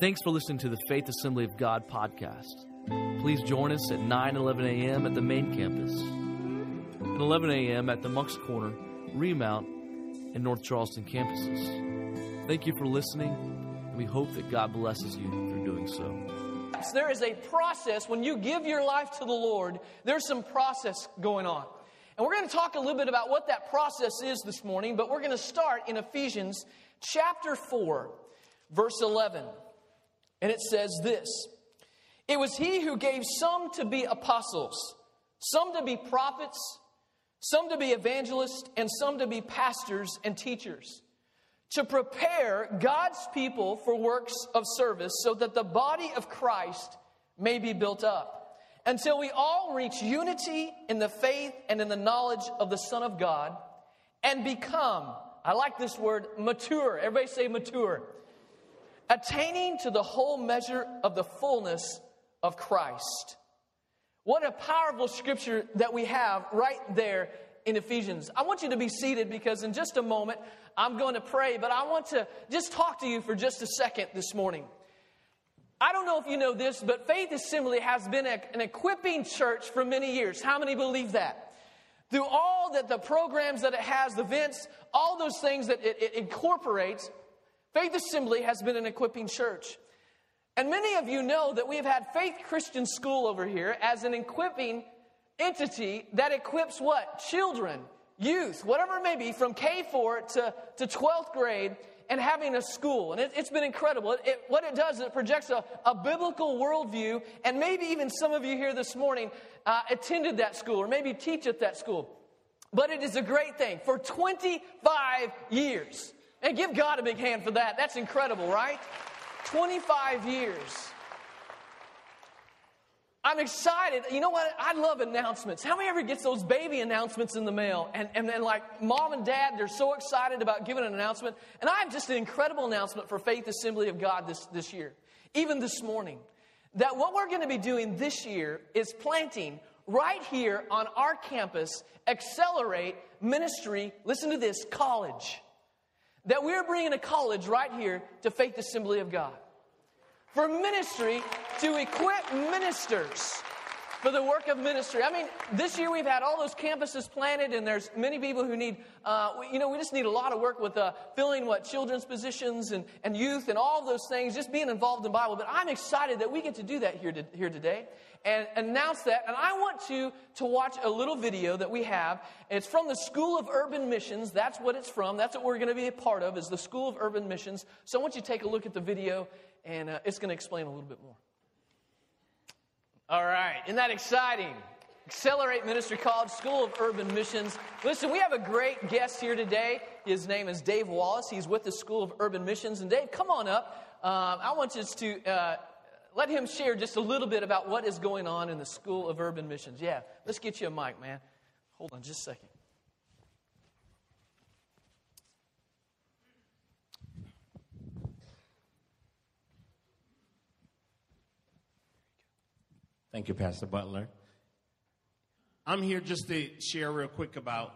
[0.00, 2.64] Thanks for listening to the Faith Assembly of God podcast.
[3.20, 5.04] Please join us at 9 11 a.m.
[5.04, 7.90] at the main campus, and 11 a.m.
[7.90, 8.72] at the Moncks Corner,
[9.12, 9.66] Remount,
[10.34, 12.46] and North Charleston campuses.
[12.46, 16.18] Thank you for listening, and we hope that God blesses you through doing so.
[16.94, 20.96] There is a process when you give your life to the Lord, there's some process
[21.20, 21.66] going on.
[22.16, 24.96] And we're going to talk a little bit about what that process is this morning,
[24.96, 26.64] but we're going to start in Ephesians
[27.02, 28.10] chapter 4,
[28.70, 29.44] verse 11.
[30.42, 31.28] And it says this
[32.28, 34.94] It was he who gave some to be apostles,
[35.38, 36.58] some to be prophets,
[37.40, 41.02] some to be evangelists, and some to be pastors and teachers
[41.70, 46.96] to prepare God's people for works of service so that the body of Christ
[47.38, 51.96] may be built up until we all reach unity in the faith and in the
[51.96, 53.56] knowledge of the Son of God
[54.24, 56.98] and become, I like this word, mature.
[56.98, 58.02] Everybody say mature.
[59.10, 62.00] Attaining to the whole measure of the fullness
[62.42, 63.36] of Christ.
[64.22, 67.30] What a powerful scripture that we have right there
[67.66, 68.30] in Ephesians.
[68.36, 70.38] I want you to be seated because in just a moment
[70.76, 73.66] I'm going to pray, but I want to just talk to you for just a
[73.66, 74.64] second this morning.
[75.80, 79.24] I don't know if you know this, but Faith Assembly has been a, an equipping
[79.24, 80.42] church for many years.
[80.42, 81.54] How many believe that?
[82.10, 86.02] Through all that the programs that it has, the events, all those things that it,
[86.02, 87.10] it incorporates,
[87.72, 89.78] Faith Assembly has been an equipping church.
[90.56, 94.04] And many of you know that we have had Faith Christian School over here as
[94.04, 94.84] an equipping
[95.38, 97.22] entity that equips what?
[97.30, 97.80] Children,
[98.18, 101.76] youth, whatever it may be, from K4 to, to 12th grade
[102.10, 103.12] and having a school.
[103.12, 104.12] And it, has been incredible.
[104.12, 108.10] It, it, what it does is it projects a, a, biblical worldview, and maybe even
[108.10, 109.30] some of you here this morning
[109.64, 112.18] uh, attended that school or maybe teach at that school.
[112.72, 116.12] But it is a great thing for 25 years.
[116.42, 117.76] And give God a big hand for that.
[117.76, 118.78] That's incredible, right?
[119.44, 120.90] 25 years.
[123.22, 124.04] I'm excited.
[124.10, 124.50] You know what?
[124.58, 125.62] I love announcements.
[125.62, 127.90] How many ever gets those baby announcements in the mail?
[127.92, 131.36] And, and then, like, mom and dad, they're so excited about giving an announcement.
[131.60, 134.94] And I have just an incredible announcement for Faith Assembly of God this, this year,
[135.34, 136.18] even this morning.
[136.76, 141.16] That what we're going to be doing this year is planting right here on our
[141.16, 145.42] campus, Accelerate Ministry, listen to this, college.
[146.30, 149.32] That we're bringing a college right here to Faith Assembly of God.
[150.32, 151.22] For ministry
[151.58, 153.42] to equip ministers
[154.00, 155.02] for the work of ministry.
[155.02, 158.56] I mean, this year we've had all those campuses planted, and there's many people who
[158.56, 161.64] need, uh, you know, we just need a lot of work with uh, filling what
[161.64, 165.36] children's positions and, and youth and all those things, just being involved in Bible.
[165.36, 167.86] But I'm excited that we get to do that here, to, here today
[168.24, 169.24] and announce that.
[169.26, 172.22] And I want you to watch a little video that we have.
[172.50, 174.30] It's from the School of Urban Missions.
[174.30, 175.16] That's what it's from.
[175.16, 177.66] That's what we're going to be a part of, is the School of Urban Missions.
[177.84, 179.28] So I want you to take a look at the video
[179.64, 181.16] and uh, it's going to explain a little bit more.
[183.10, 184.54] All right, isn't that exciting?
[185.04, 187.58] Accelerate Ministry College, School of Urban Missions.
[187.84, 189.80] Listen, we have a great guest here today.
[190.04, 191.28] His name is Dave Wallace.
[191.28, 192.82] He's with the School of Urban Missions.
[192.82, 193.98] And Dave, come on up.
[194.04, 195.56] Um, I want you to uh,
[196.14, 199.08] let him share just a little bit about what is going on in the School
[199.08, 199.80] of Urban Missions.
[199.80, 201.18] Yeah, let's get you a mic, man.
[201.78, 202.49] Hold on just a second.
[213.12, 214.08] Thank you, Pastor Butler.
[215.66, 217.74] I'm here just to share real quick about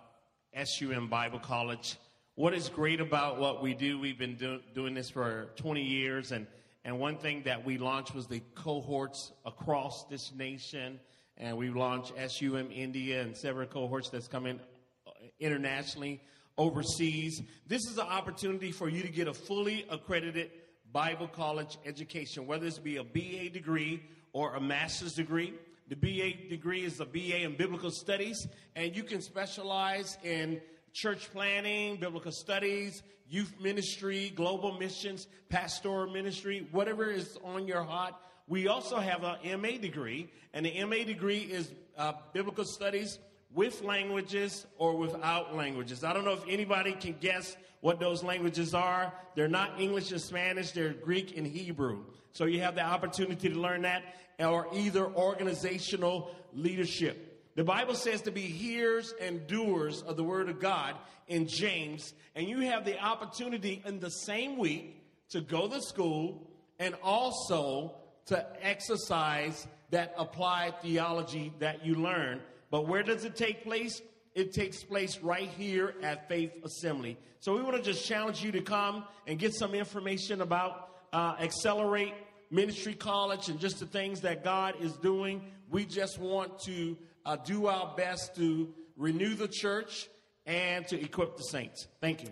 [0.63, 1.97] SUM Bible College.
[2.37, 6.31] What is great about what we do, we've been do, doing this for 20 years,
[6.31, 6.47] and,
[6.85, 11.01] and one thing that we launched was the cohorts across this nation,
[11.37, 14.61] and we launched SUM India and several cohorts that's coming
[15.05, 16.21] uh, internationally,
[16.59, 17.43] overseas.
[17.67, 20.53] This is an opportunity for you to get a fully accredited
[20.93, 24.01] Bible college education, whether this be a BA degree
[24.35, 25.55] or a master's degree.
[25.89, 28.47] The BA degree is a BA in biblical studies,
[28.77, 30.61] and you can specialize in
[30.93, 38.15] church planning, biblical studies, youth ministry, global missions, pastoral ministry, whatever is on your heart.
[38.49, 43.19] We also have an MA degree, and the MA degree is uh, biblical studies
[43.55, 46.03] with languages or without languages.
[46.03, 49.13] I don't know if anybody can guess what those languages are.
[49.37, 52.05] They're not English and Spanish, they're Greek and Hebrew.
[52.33, 54.03] So you have the opportunity to learn that
[54.39, 57.43] or either organizational leadership.
[57.57, 60.97] The Bible says to be hearers and doers of the word of God
[61.29, 66.51] in James, and you have the opportunity in the same week to go to school
[66.79, 67.95] and also
[68.27, 72.41] to exercise that applied theology that you learn
[72.75, 74.03] but where does it take place?
[74.35, 77.17] It takes place right here at Faith Assembly.
[77.39, 81.37] So we want to just challenge you to come and get some information about uh,
[81.39, 82.15] Accelerate
[82.51, 85.43] Ministry College and just the things that God is doing.
[85.71, 86.97] We just want to
[87.27, 90.09] uh, do our best to renew the church
[90.47, 91.89] and to equip the saints.
[92.01, 92.29] Thank you.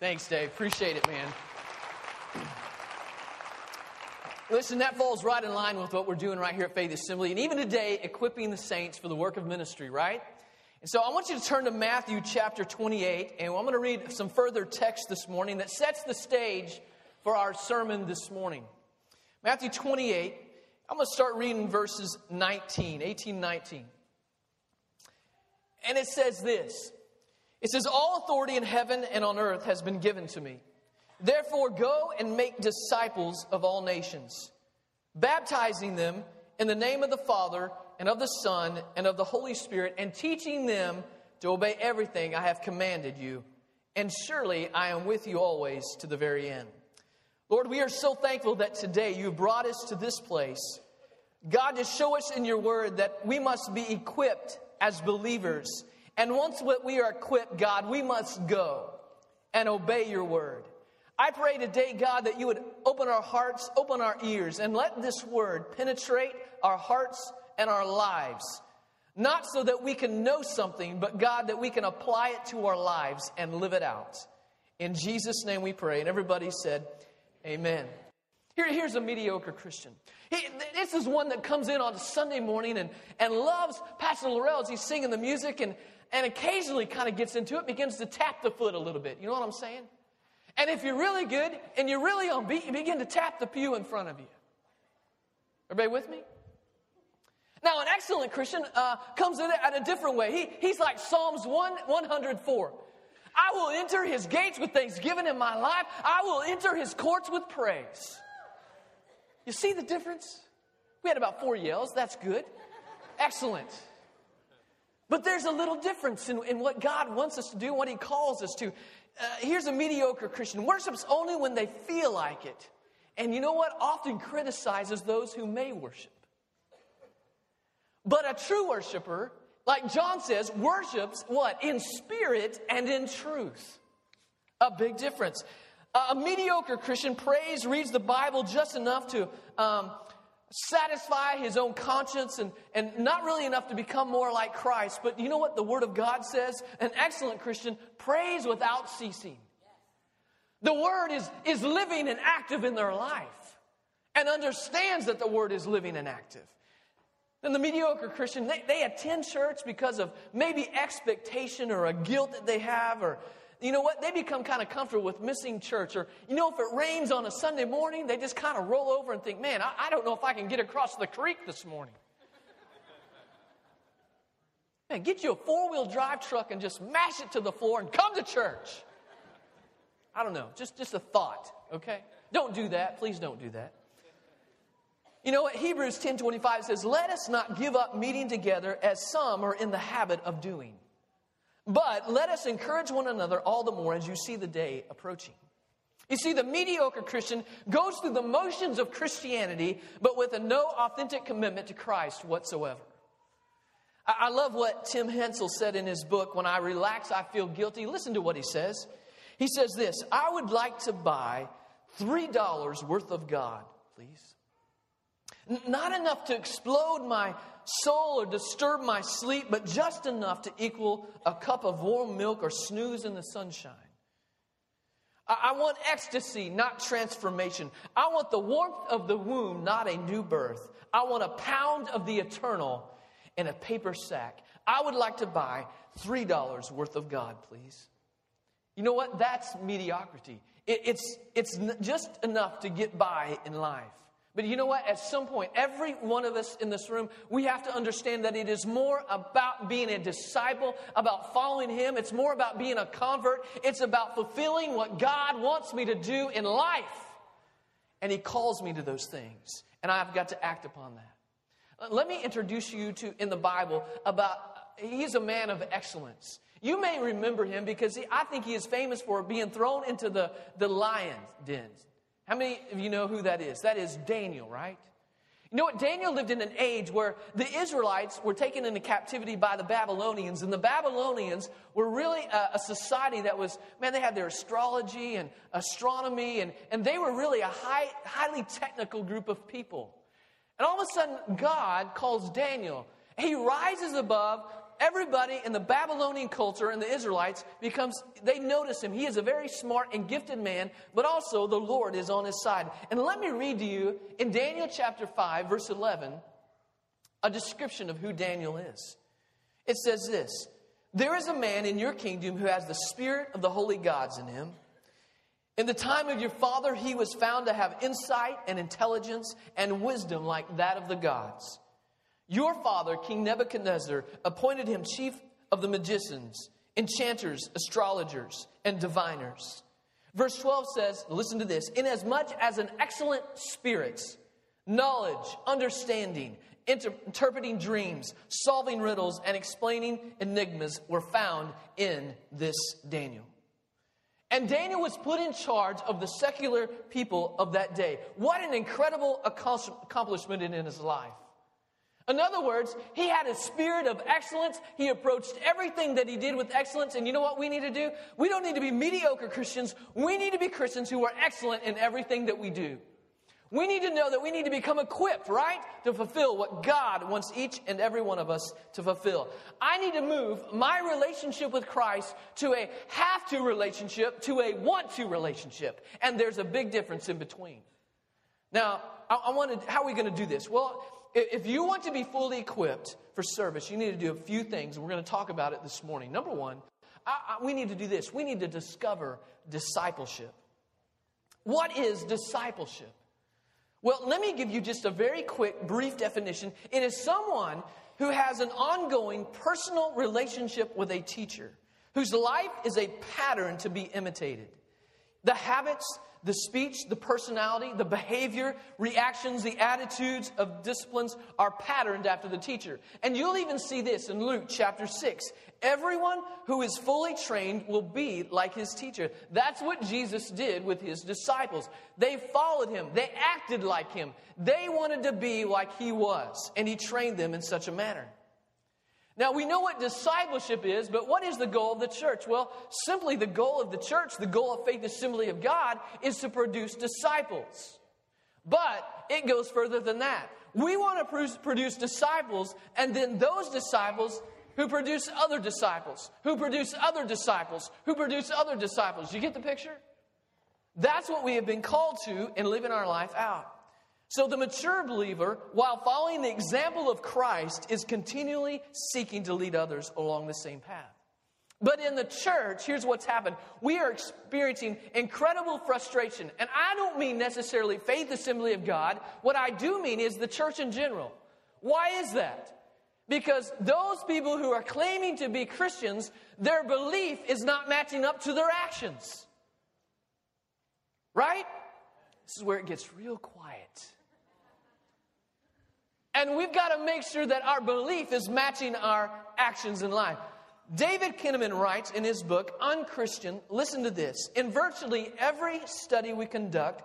[0.00, 0.48] Thanks, Dave.
[0.48, 1.28] Appreciate it, man.
[4.50, 7.30] Listen, that falls right in line with what we're doing right here at Faith Assembly,
[7.30, 10.22] and even today, equipping the saints for the work of ministry, right?
[10.82, 13.78] And so I want you to turn to Matthew chapter 28, and I'm going to
[13.78, 16.82] read some further text this morning that sets the stage
[17.22, 18.64] for our sermon this morning.
[19.44, 20.36] Matthew 28,
[20.88, 23.84] I'm going to start reading verses 19, 18, 19.
[25.88, 26.92] And it says this
[27.60, 30.60] It says, All authority in heaven and on earth has been given to me.
[31.20, 34.52] Therefore, go and make disciples of all nations,
[35.16, 36.22] baptizing them
[36.60, 39.96] in the name of the Father and of the Son and of the Holy Spirit,
[39.98, 41.02] and teaching them
[41.40, 43.42] to obey everything I have commanded you.
[43.96, 46.68] And surely I am with you always to the very end.
[47.52, 50.80] Lord, we are so thankful that today you brought us to this place.
[51.50, 55.84] God, to show us in your word that we must be equipped as believers.
[56.16, 58.94] And once we are equipped, God, we must go
[59.52, 60.64] and obey your word.
[61.18, 65.02] I pray today, God, that you would open our hearts, open our ears, and let
[65.02, 66.32] this word penetrate
[66.62, 68.62] our hearts and our lives.
[69.14, 72.64] Not so that we can know something, but God, that we can apply it to
[72.64, 74.16] our lives and live it out.
[74.78, 76.00] In Jesus' name we pray.
[76.00, 76.86] And everybody said,
[77.46, 77.86] Amen.
[78.54, 79.92] Here, here's a mediocre Christian.
[80.30, 84.60] He, this is one that comes in on Sunday morning and, and loves Pastor Laurel
[84.62, 85.74] as he's singing the music and,
[86.12, 89.18] and occasionally kind of gets into it, begins to tap the foot a little bit.
[89.20, 89.82] You know what I'm saying?
[90.56, 93.46] And if you're really good and you're really on beat, you begin to tap the
[93.46, 94.26] pew in front of you.
[95.70, 96.22] Everybody with me?
[97.64, 100.32] Now, an excellent Christian uh, comes it at a different way.
[100.32, 102.72] He, he's like Psalms 1, 104.
[103.34, 105.86] I will enter his gates with thanksgiving in my life.
[106.04, 108.20] I will enter his courts with praise.
[109.46, 110.40] You see the difference?
[111.02, 111.94] We had about four yells.
[111.94, 112.44] That's good.
[113.18, 113.68] Excellent.
[115.08, 117.96] But there's a little difference in, in what God wants us to do, what he
[117.96, 118.72] calls us to
[119.20, 122.68] uh, here's a mediocre Christian worships only when they feel like it.
[123.18, 123.72] And you know what?
[123.80, 126.12] Often criticizes those who may worship.
[128.04, 129.32] But a true worshiper,
[129.66, 131.62] like John says, worships what?
[131.62, 133.78] In spirit and in truth.
[134.60, 135.44] A big difference.
[136.10, 139.28] A mediocre Christian prays, reads the Bible just enough to
[139.58, 139.90] um,
[140.50, 145.00] satisfy his own conscience and, and not really enough to become more like Christ.
[145.02, 146.62] But you know what the Word of God says?
[146.80, 149.36] An excellent Christian prays without ceasing.
[150.62, 153.26] The Word is, is living and active in their life
[154.14, 156.46] and understands that the Word is living and active.
[157.42, 162.32] And the mediocre Christian, they, they attend church because of maybe expectation or a guilt
[162.32, 163.18] that they have or
[163.62, 164.02] you know what?
[164.02, 165.94] They become kind of comfortable with missing church.
[165.94, 168.88] Or, you know, if it rains on a Sunday morning, they just kind of roll
[168.88, 171.46] over and think, man, I, I don't know if I can get across the creek
[171.46, 171.94] this morning.
[174.90, 177.80] Man, get you a four wheel drive truck and just mash it to the floor
[177.80, 178.82] and come to church.
[180.14, 182.00] I don't know, just, just a thought, okay?
[182.32, 182.98] Don't do that.
[182.98, 183.72] Please don't do that.
[185.24, 185.54] You know what?
[185.54, 189.78] Hebrews 10:25 says, Let us not give up meeting together as some are in the
[189.78, 190.74] habit of doing
[191.66, 195.34] but let us encourage one another all the more as you see the day approaching.
[196.08, 200.64] You see, the mediocre Christian goes through the motions of Christianity, but with a no
[200.76, 202.80] authentic commitment to Christ whatsoever.
[204.04, 207.86] I love what Tim Hansel said in his book, When I Relax, I Feel Guilty.
[207.86, 208.88] Listen to what he says.
[209.38, 211.48] He says this I would like to buy
[212.00, 213.62] $3 worth of God,
[213.94, 214.34] please.
[215.66, 217.34] Not enough to explode my
[217.64, 222.42] soul or disturb my sleep, but just enough to equal a cup of warm milk
[222.42, 223.72] or snooze in the sunshine.
[225.26, 227.70] I, want ecstasy, not transformation.
[227.96, 230.68] I want the warmth of the womb, not a new birth.
[230.92, 232.88] I want a pound of the eternal
[233.36, 234.40] in a paper sack.
[234.66, 235.66] I would like to buy
[236.00, 237.88] $3 worth of God, please.
[238.76, 239.18] You know what?
[239.18, 240.40] That's mediocrity.
[240.66, 243.84] It, it's, it's just enough to get by in life.
[244.34, 244.88] But you know what?
[244.88, 248.34] At some point, every one of us in this room, we have to understand that
[248.34, 251.98] it is more about being a disciple, about following Him.
[251.98, 253.44] It's more about being a convert.
[253.62, 256.84] It's about fulfilling what God wants me to do in life.
[258.00, 259.64] And He calls me to those things.
[259.82, 261.92] And I've got to act upon that.
[261.92, 264.38] Let me introduce you to, in the Bible, about,
[264.78, 266.38] He's a man of excellence.
[266.62, 270.08] You may remember him because he, I think he is famous for being thrown into
[270.08, 271.86] the, the lion dens.
[272.26, 273.60] How many of you know who that is?
[273.62, 274.78] That is Daniel, right?
[275.52, 275.78] You know what?
[275.78, 280.40] Daniel lived in an age where the Israelites were taken into captivity by the Babylonians,
[280.40, 285.16] and the Babylonians were really a, a, society that was, man, they had their astrology
[285.16, 289.94] and astronomy, and, and they were really a high, highly technical group of people.
[290.58, 292.86] And all of a sudden, God calls Daniel.
[293.18, 294.46] He rises above
[294.82, 298.92] everybody in the Babylonian culture and the Israelites becomes, they notice him.
[298.92, 302.42] He is a very smart and gifted man, but also the Lord is on his
[302.42, 302.70] side.
[302.90, 306.12] And let me read to you in Daniel chapter 5, verse 11,
[307.22, 308.96] a description of who Daniel is.
[309.66, 310.48] It says this
[310.92, 314.18] There is a man in your kingdom who has the spirit of the holy gods
[314.18, 314.50] in him.
[315.58, 319.82] In the time of your father, he was found to have insight and intelligence and
[319.82, 321.58] wisdom like that of the gods.
[322.32, 325.12] Your father, King Nebuchadnezzar, appointed him chief
[325.50, 326.48] of the magicians,
[326.78, 329.62] enchanters, astrologers, and diviners.
[330.14, 334.00] Verse 12 says, listen to this, inasmuch as an excellent spirit,
[334.66, 342.56] knowledge, understanding, inter- interpreting dreams, solving riddles, and explaining enigmas were found in this
[342.88, 343.24] Daniel.
[344.30, 347.98] And Daniel was put in charge of the secular people of that day.
[348.16, 351.12] What an incredible accomplishment in his life.
[352.12, 354.60] In other words, he had a spirit of excellence.
[354.76, 356.94] He approached everything that he did with excellence.
[356.94, 357.90] And you know what we need to do?
[358.18, 359.74] We don't need to be mediocre Christians.
[359.94, 362.76] We need to be Christians who are excellent in everything that we do.
[363.50, 365.60] We need to know that we need to become equipped, right?
[365.84, 369.30] To fulfill what God wants each and every one of us to fulfill.
[369.58, 374.52] I need to move my relationship with Christ to a have to relationship to a
[374.52, 375.86] want to relationship.
[376.02, 377.60] And there's a big difference in between.
[378.52, 380.50] Now, I, I wanted, how are we going to do this?
[380.50, 384.14] Well, if you want to be fully equipped for service, you need to do a
[384.14, 384.78] few things.
[384.78, 386.12] We're going to talk about it this morning.
[386.12, 386.58] Number one,
[387.06, 388.12] I, I, we need to do this.
[388.12, 390.32] We need to discover discipleship.
[391.44, 392.92] What is discipleship?
[393.82, 396.52] Well, let me give you just a very quick, brief definition.
[396.70, 397.62] It is someone
[397.98, 401.50] who has an ongoing personal relationship with a teacher,
[401.94, 404.48] whose life is a pattern to be imitated.
[405.24, 412.06] The habits, the speech, the personality, the behavior, reactions, the attitudes of disciplines are patterned
[412.06, 412.78] after the teacher.
[413.02, 415.32] And you'll even see this in Luke chapter 6.
[415.62, 419.10] Everyone who is fully trained will be like his teacher.
[419.32, 421.68] That's what Jesus did with his disciples.
[421.98, 426.66] They followed him, they acted like him, they wanted to be like he was, and
[426.66, 428.06] he trained them in such a manner.
[429.16, 432.26] Now, we know what discipleship is, but what is the goal of the church?
[432.26, 432.50] Well,
[432.86, 436.30] simply the goal of the church, the goal of Faith Assembly of God, is to
[436.30, 437.78] produce disciples.
[438.46, 440.28] But it goes further than that.
[440.54, 444.22] We want to produce disciples, and then those disciples
[444.56, 449.14] who produce other disciples, who produce other disciples, who produce other disciples.
[449.14, 449.76] You get the picture?
[450.76, 453.46] That's what we have been called to in living our life out.
[454.12, 458.60] So the mature believer, while following the example of Christ, is continually
[458.92, 460.92] seeking to lead others along the same path.
[461.62, 463.36] But in the church, here's what's happened.
[463.62, 466.30] We are experiencing incredible frustration.
[466.38, 469.00] And I don't mean necessarily Faith Assembly of God.
[469.22, 471.14] What I do mean is the church in general.
[471.62, 472.66] Why is that?
[473.08, 478.24] Because those people who are claiming to be Christians, their belief is not matching up
[478.24, 479.24] to their actions.
[481.14, 481.46] Right?
[482.26, 483.86] This is where it gets real quiet.
[486.14, 490.18] And we've got to make sure that our belief is matching our actions in life.
[490.74, 494.28] David Kinnaman writes in his book, Unchristian, listen to this.
[494.36, 496.82] In virtually every study we conduct,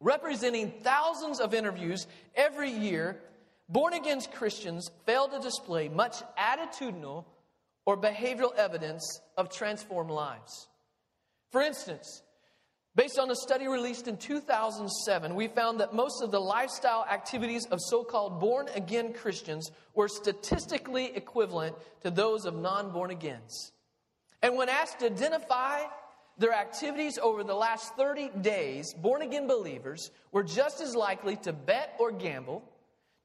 [0.00, 3.20] representing thousands of interviews every year,
[3.68, 7.24] born again Christians fail to display much attitudinal
[7.86, 10.68] or behavioral evidence of transformed lives.
[11.50, 12.22] For instance,
[12.96, 17.64] Based on a study released in 2007, we found that most of the lifestyle activities
[17.66, 23.72] of so called born again Christians were statistically equivalent to those of non born agains.
[24.42, 25.82] And when asked to identify
[26.36, 31.52] their activities over the last 30 days, born again believers were just as likely to
[31.52, 32.64] bet or gamble,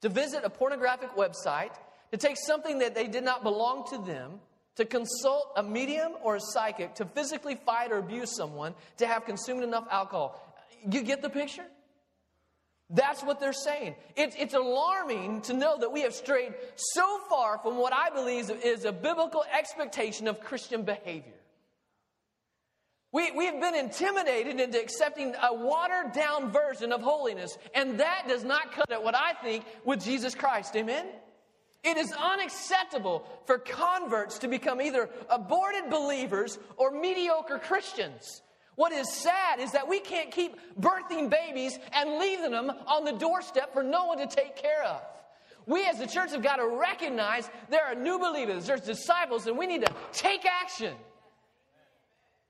[0.02, 1.74] to visit a pornographic website,
[2.12, 4.40] to take something that they did not belong to them,
[4.76, 9.26] to consult a medium or a psychic, to physically fight or abuse someone, to have
[9.26, 10.42] consumed enough alcohol.
[10.90, 11.66] You get the picture?
[12.90, 13.96] That's what they're saying.
[14.16, 18.52] It's, it's alarming to know that we have strayed so far from what I believe
[18.52, 21.34] is a biblical expectation of Christian behavior.
[23.12, 28.26] We, we have been intimidated into accepting a watered down version of holiness, and that
[28.28, 30.76] does not cut it, what I think, with Jesus Christ.
[30.76, 31.08] Amen?
[31.86, 38.42] It is unacceptable for converts to become either aborted believers or mediocre Christians.
[38.74, 43.14] What is sad is that we can't keep birthing babies and leaving them on the
[43.14, 45.02] doorstep for no one to take care of.
[45.68, 49.58] We as the church have got to recognize there are new believers, there's disciples, and
[49.58, 50.96] we need to take action.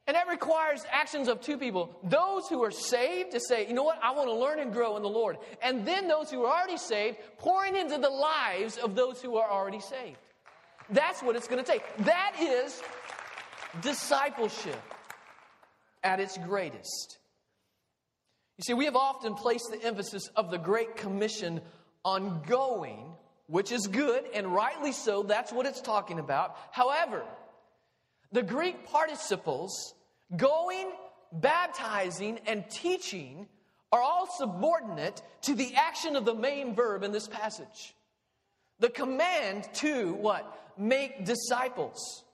[0.08, 3.84] And that requires actions of two people those who are saved to say, you know
[3.84, 5.38] what, I want to learn and grow in the Lord.
[5.62, 9.50] And then those who are already saved, pouring into the lives of those who are
[9.50, 10.18] already saved.
[10.92, 11.84] That's what it's going to take.
[12.00, 12.82] That is
[13.82, 14.80] discipleship
[16.04, 17.18] at its greatest.
[18.58, 21.62] You see, we have often placed the emphasis of the Great Commission
[22.06, 23.12] on going,
[23.48, 25.24] which is good and rightly so.
[25.24, 26.56] That's what it's talking about.
[26.72, 27.24] However,
[28.36, 29.94] the Greek participles,
[30.36, 30.92] going,
[31.32, 33.48] baptizing, and teaching,
[33.94, 37.96] are all subordinate to the action of the main verb in this passage.
[38.80, 40.74] The command to what?
[40.78, 42.26] Make disciples.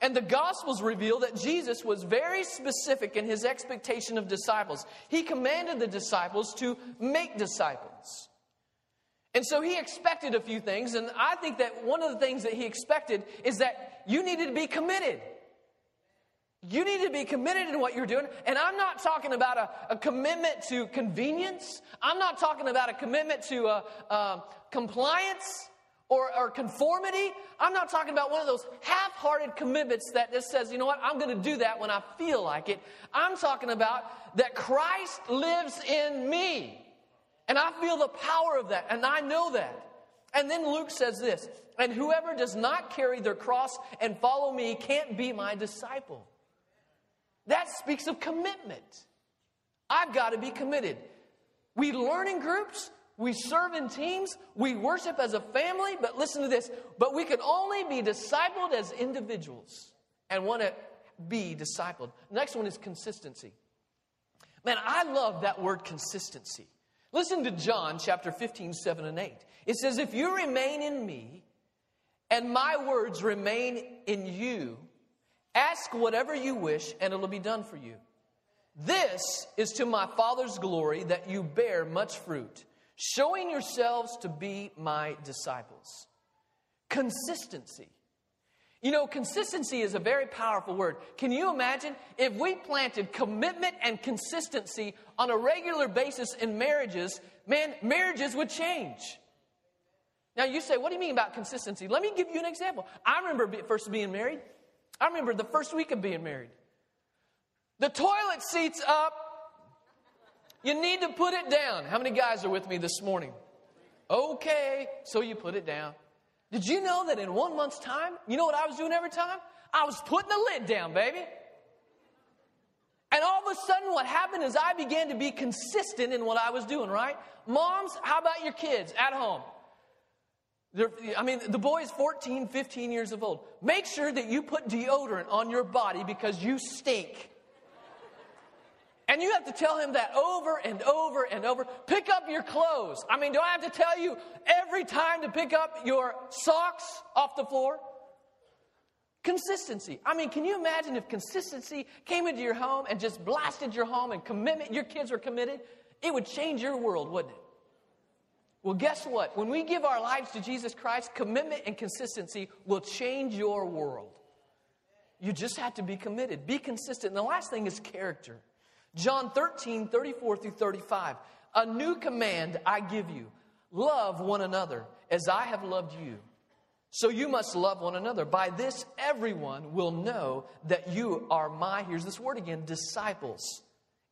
[0.00, 4.86] And the Gospels reveal that Jesus was very specific in his expectation of disciples.
[5.08, 8.28] He commanded the disciples to make disciples.
[9.34, 12.44] And so he expected a few things, and I think that one of the things
[12.44, 15.20] that he expected is that you needed to be committed.
[16.70, 18.26] You need to be committed in what you're doing.
[18.46, 21.82] And I'm not talking about a, a commitment to convenience.
[22.00, 25.68] I'm not talking about a commitment to uh, uh, compliance
[26.08, 27.32] or, or conformity.
[27.60, 30.86] I'm not talking about one of those half hearted commitments that just says, you know
[30.86, 32.80] what, I'm going to do that when I feel like it.
[33.12, 36.83] I'm talking about that Christ lives in me.
[37.48, 39.84] And I feel the power of that, and I know that.
[40.32, 41.48] And then Luke says this
[41.78, 46.26] and whoever does not carry their cross and follow me can't be my disciple.
[47.46, 49.04] That speaks of commitment.
[49.90, 50.96] I've got to be committed.
[51.76, 56.42] We learn in groups, we serve in teams, we worship as a family, but listen
[56.42, 56.70] to this.
[56.98, 59.92] But we can only be discipled as individuals
[60.30, 60.72] and want to
[61.28, 62.12] be discipled.
[62.30, 63.52] Next one is consistency.
[64.64, 66.66] Man, I love that word consistency.
[67.14, 69.32] Listen to John chapter 15, 7 and 8.
[69.66, 71.44] It says, If you remain in me
[72.28, 74.76] and my words remain in you,
[75.54, 77.94] ask whatever you wish and it'll be done for you.
[78.74, 82.64] This is to my Father's glory that you bear much fruit
[82.96, 86.08] showing yourselves to be my disciples.
[86.88, 87.90] Consistency.
[88.84, 90.96] You know, consistency is a very powerful word.
[91.16, 97.18] Can you imagine if we planted commitment and consistency on a regular basis in marriages?
[97.46, 99.00] Man, marriages would change.
[100.36, 101.88] Now, you say, what do you mean about consistency?
[101.88, 102.86] Let me give you an example.
[103.06, 104.40] I remember first being married.
[105.00, 106.50] I remember the first week of being married.
[107.78, 109.14] The toilet seat's up,
[110.62, 111.86] you need to put it down.
[111.86, 113.32] How many guys are with me this morning?
[114.10, 115.94] Okay, so you put it down.
[116.54, 119.10] Did you know that in one month's time, you know what I was doing every
[119.10, 119.40] time?
[119.72, 121.18] I was putting the lid down, baby.
[123.10, 126.38] And all of a sudden, what happened is I began to be consistent in what
[126.38, 127.16] I was doing, right?
[127.48, 129.42] Moms, how about your kids at home?
[130.74, 133.40] They're, I mean, the boy is 14, 15 years of old.
[133.60, 137.30] Make sure that you put deodorant on your body because you stink.
[139.08, 141.66] And you have to tell him that over and over and over.
[141.86, 143.04] Pick up your clothes.
[143.10, 147.02] I mean, do I have to tell you every time to pick up your socks
[147.14, 147.78] off the floor?
[149.22, 150.00] Consistency.
[150.06, 153.86] I mean, can you imagine if consistency came into your home and just blasted your
[153.86, 155.60] home and commitment, your kids were committed?
[156.02, 157.40] It would change your world, wouldn't it?
[158.62, 159.36] Well, guess what?
[159.36, 164.18] When we give our lives to Jesus Christ, commitment and consistency will change your world.
[165.20, 167.10] You just have to be committed, be consistent.
[167.10, 168.40] And the last thing is character.
[168.94, 171.16] John 13, 34 through 35.
[171.54, 173.26] A new command I give you
[173.70, 176.16] love one another as I have loved you.
[176.90, 178.24] So you must love one another.
[178.24, 183.62] By this, everyone will know that you are my, here's this word again, disciples,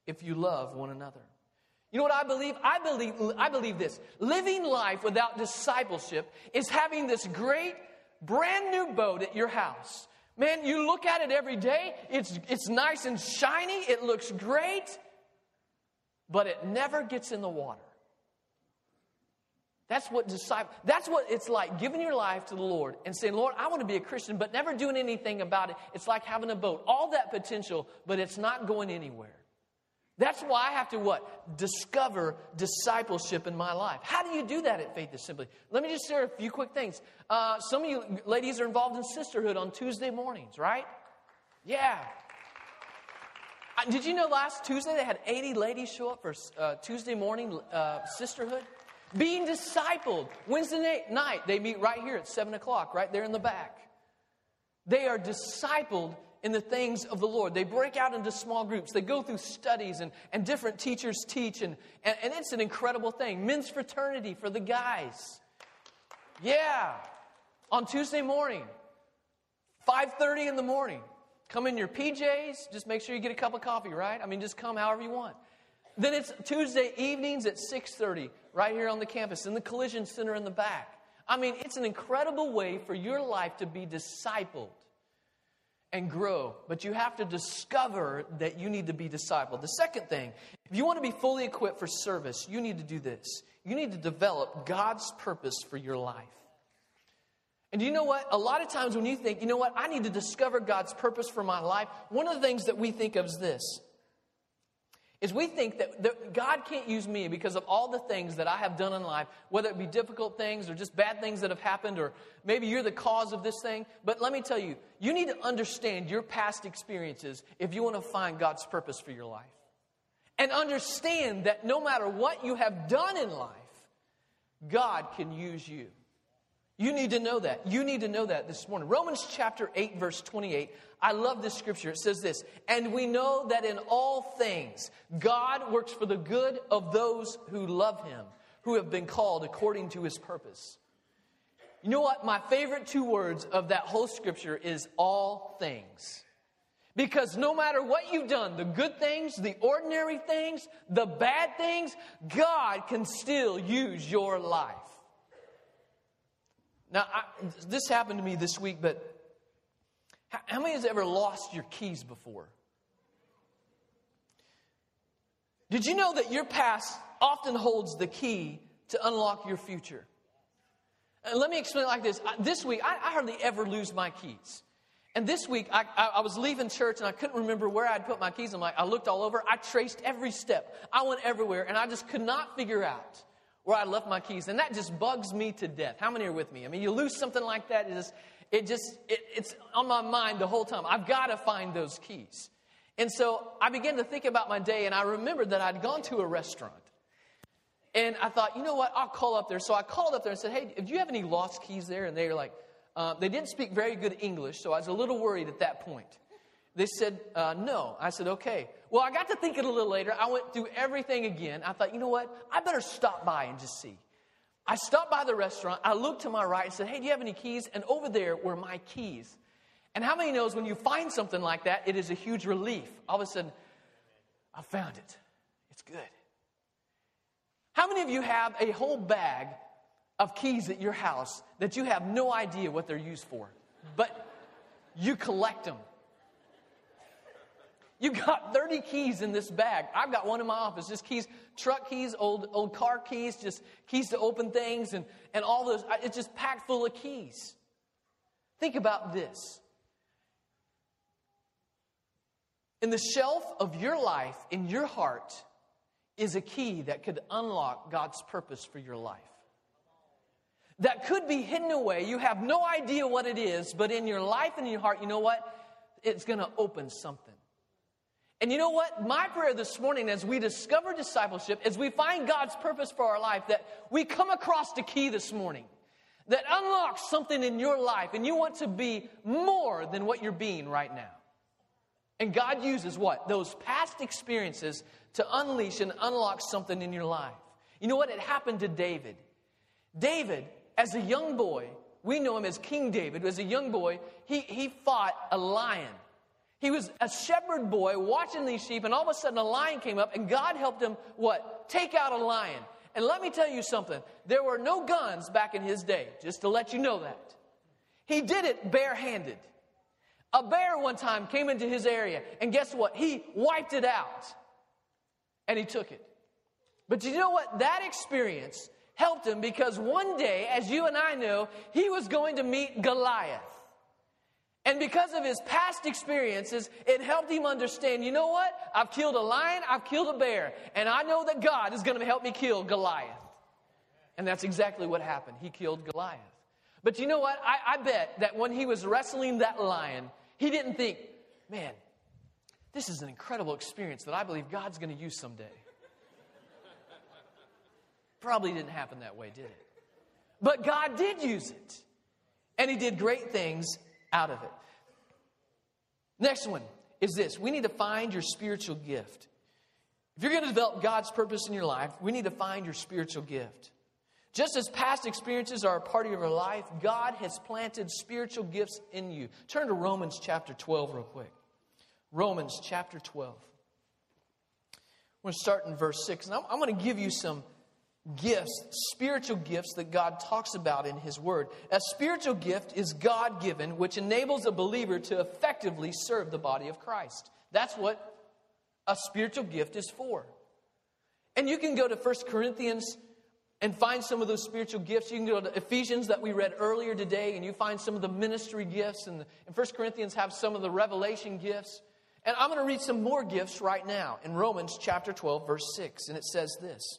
[0.06, 1.20] if you love one another.
[1.92, 2.54] You know what I believe?
[2.64, 4.00] I believe, I believe this.
[4.18, 7.76] Living life without discipleship is having this great,
[8.20, 12.68] brand new boat at your house Man, you look at it every day, it's, it's
[12.68, 14.98] nice and shiny, it looks great,
[16.30, 17.80] but it never gets in the water.
[19.88, 23.34] That's what disciple that's what it's like giving your life to the Lord and saying,
[23.34, 25.76] Lord, I want to be a Christian, but never doing anything about it.
[25.92, 26.82] It's like having a boat.
[26.86, 29.36] All that potential, but it's not going anywhere.
[30.22, 31.58] That's why I have to what?
[31.58, 33.98] Discover discipleship in my life.
[34.04, 35.48] How do you do that at Faith Assembly?
[35.72, 37.02] Let me just share a few quick things.
[37.28, 40.84] Uh, some of you ladies are involved in sisterhood on Tuesday mornings, right?
[41.64, 41.98] Yeah.
[43.76, 47.16] Uh, did you know last Tuesday they had 80 ladies show up for uh, Tuesday
[47.16, 48.62] morning uh, sisterhood?
[49.16, 50.28] Being discipled.
[50.46, 53.76] Wednesday night, they meet right here at 7 o'clock, right there in the back.
[54.86, 57.54] They are discipled in the things of the Lord.
[57.54, 58.92] They break out into small groups.
[58.92, 63.10] They go through studies, and, and different teachers teach, and, and, and it's an incredible
[63.12, 63.46] thing.
[63.46, 65.40] Men's fraternity for the guys.
[66.42, 66.94] Yeah.
[67.70, 68.64] On Tuesday morning,
[69.88, 71.00] 5.30 in the morning.
[71.48, 72.72] Come in your PJs.
[72.72, 74.20] Just make sure you get a cup of coffee, right?
[74.22, 75.36] I mean, just come however you want.
[75.98, 80.34] Then it's Tuesday evenings at 6.30 right here on the campus in the collision center
[80.34, 80.98] in the back.
[81.28, 84.70] I mean, it's an incredible way for your life to be discipled
[85.92, 89.60] and grow, but you have to discover that you need to be discipled.
[89.60, 90.32] The second thing,
[90.70, 93.42] if you want to be fully equipped for service, you need to do this.
[93.64, 96.24] You need to develop God's purpose for your life.
[97.72, 98.26] And you know what?
[98.30, 100.92] A lot of times when you think, you know what, I need to discover God's
[100.92, 103.80] purpose for my life, one of the things that we think of is this
[105.22, 108.48] is we think that, that, God can't use me because of all the things that
[108.48, 111.50] I have done in life, whether it be difficult things or just bad things that
[111.50, 112.12] have happened, or
[112.44, 113.86] maybe you're the cause of this thing.
[114.04, 117.94] But let me tell you, you need to understand your past experiences if you want
[117.94, 119.46] to find God's purpose for your life.
[120.38, 123.50] And understand that no matter what you have done in life,
[124.68, 125.86] God can use you.
[126.82, 127.60] You need to know that.
[127.64, 128.88] You need to know that this morning.
[128.88, 130.74] Romans chapter 8, verse 28.
[131.00, 131.90] I love this scripture.
[131.90, 136.58] It says this And we know that in all things, God works for the good
[136.72, 138.24] of those who love him,
[138.62, 140.76] who have been called according to his purpose.
[141.84, 142.24] You know what?
[142.24, 146.24] My favorite two words of that whole scripture is all things.
[146.96, 151.94] Because no matter what you've done, the good things, the ordinary things, the bad things,
[152.26, 154.74] God can still use your life.
[156.92, 157.22] Now, I,
[157.68, 159.02] this happened to me this week, but
[160.28, 162.48] how, how many has ever lost your keys before?
[165.70, 170.04] Did you know that your past often holds the key to unlock your future?
[171.24, 172.20] And let me explain it like this.
[172.38, 174.62] This week, I, I hardly ever lose my keys.
[175.14, 178.06] And this week, I, I, I, was leaving church and I couldn't remember where I'd
[178.06, 178.54] put my keys.
[178.54, 179.42] I'm like, I looked all over.
[179.48, 180.74] I traced every step.
[180.92, 183.22] I went everywhere and I just could not figure out
[183.64, 184.48] where I left my keys.
[184.48, 185.96] And that just bugs me to death.
[186.00, 186.64] How many are with me?
[186.64, 188.14] I mean, you lose something like that, it just,
[188.50, 190.84] it just it, it's on my mind the whole time.
[190.86, 192.50] I've got to find those keys.
[192.98, 196.02] And so I began to think about my day, and I remembered that I'd gone
[196.02, 196.74] to a restaurant.
[197.94, 198.92] And I thought, you know what?
[198.94, 199.58] I'll call up there.
[199.58, 202.06] So I called up there and said, hey, do you have any lost keys there?
[202.06, 202.52] And they were like,
[202.96, 205.80] uh, they didn't speak very good English, so I was a little worried at that
[205.80, 206.18] point.
[206.74, 207.96] They said, uh, no.
[208.00, 208.70] I said, okay.
[208.90, 210.14] Well, I got to thinking a little later.
[210.18, 211.62] I went through everything again.
[211.64, 212.34] I thought, you know what?
[212.50, 213.98] I better stop by and just see.
[214.66, 215.80] I stopped by the restaurant.
[215.84, 217.68] I looked to my right and said, hey, do you have any keys?
[217.74, 219.36] And over there were my keys.
[219.94, 222.88] And how many knows when you find something like that, it is a huge relief.
[223.08, 223.52] All of a sudden,
[224.54, 225.16] I found it.
[225.70, 225.98] It's good.
[227.72, 229.48] How many of you have a whole bag
[230.18, 233.48] of keys at your house that you have no idea what they're used for,
[233.96, 234.26] but
[234.96, 235.76] you collect them?
[238.02, 239.84] You got 30 keys in this bag.
[239.94, 243.62] I've got one in my office, just keys, truck keys, old, old car keys, just
[243.86, 245.84] keys to open things, and, and all those.
[246.02, 247.54] It's just packed full of keys.
[248.58, 249.60] Think about this.
[252.82, 255.32] In the shelf of your life, in your heart,
[256.16, 259.20] is a key that could unlock God's purpose for your life.
[260.80, 262.04] That could be hidden away.
[262.04, 264.98] You have no idea what it is, but in your life and in your heart,
[265.00, 265.38] you know what?
[266.02, 267.34] It's going to open something.
[268.42, 269.06] And you know what?
[269.06, 273.20] My prayer this morning, as we discover discipleship, as we find God's purpose for our
[273.20, 275.64] life, that we come across the key this morning
[276.26, 280.32] that unlocks something in your life, and you want to be more than what you're
[280.32, 281.10] being right now.
[282.18, 283.28] And God uses what?
[283.28, 284.82] Those past experiences
[285.14, 287.32] to unleash and unlock something in your life.
[287.80, 288.10] You know what?
[288.10, 289.14] It happened to David.
[289.96, 291.68] David, as a young boy,
[292.02, 295.94] we know him as King David, as a young boy, he, he fought a lion.
[296.62, 299.80] He was a shepherd boy watching these sheep, and all of a sudden a lion
[299.80, 301.68] came up, and God helped him, what?
[301.68, 302.62] Take out a lion.
[302.94, 306.42] And let me tell you something there were no guns back in his day, just
[306.42, 307.34] to let you know that.
[308.06, 309.38] He did it barehanded.
[310.32, 312.94] A bear one time came into his area, and guess what?
[312.94, 314.24] He wiped it out
[315.48, 316.00] and he took it.
[316.88, 317.58] But you know what?
[317.58, 322.36] That experience helped him because one day, as you and I know, he was going
[322.36, 323.51] to meet Goliath.
[324.64, 328.52] And because of his past experiences, it helped him understand, you know what?
[328.74, 331.98] I've killed a lion, I've killed a bear, and I know that God is going
[331.98, 333.10] to help me kill Goliath.
[334.16, 335.38] And that's exactly what happened.
[335.40, 336.20] He killed Goliath.
[336.84, 337.38] But you know what?
[337.44, 340.98] I, I bet that when he was wrestling that lion, he didn't think,
[341.50, 341.72] man,
[342.72, 345.44] this is an incredible experience that I believe God's going to use someday.
[348.20, 349.66] Probably didn't happen that way, did it?
[350.40, 351.82] But God did use it.
[352.58, 353.78] And he did great things
[354.12, 354.50] out of it.
[356.18, 356.62] Next one
[357.00, 359.28] is this we need to find your spiritual gift.
[360.16, 362.74] If you're going to develop God's purpose in your life, we need to find your
[362.74, 363.70] spiritual gift.
[364.34, 368.80] Just as past experiences are a part of your life, God has planted spiritual gifts
[368.92, 369.28] in you.
[369.48, 371.30] Turn to Romans chapter 12 real quick.
[372.12, 373.34] Romans chapter 12.
[375.22, 376.26] We're going to start in verse 6.
[376.26, 377.42] And I'm, I'm going to give you some
[378.16, 381.48] gifts, spiritual gifts that God talks about in His Word.
[381.70, 386.68] A spiritual gift is God given, which enables a believer to effectively serve the body
[386.68, 387.30] of Christ.
[387.52, 388.14] That's what
[388.86, 390.26] a spiritual gift is for.
[391.36, 392.96] And you can go to 1 Corinthians
[393.60, 395.12] and find some of those spiritual gifts.
[395.12, 398.02] You can go to Ephesians that we read earlier today, and you find some of
[398.02, 399.06] the ministry gifts.
[399.06, 401.80] And, and 1 Corinthians have some of the revelation gifts.
[402.24, 405.74] And I'm going to read some more gifts right now in Romans chapter 12, verse
[405.76, 406.08] 6.
[406.08, 406.98] And it says this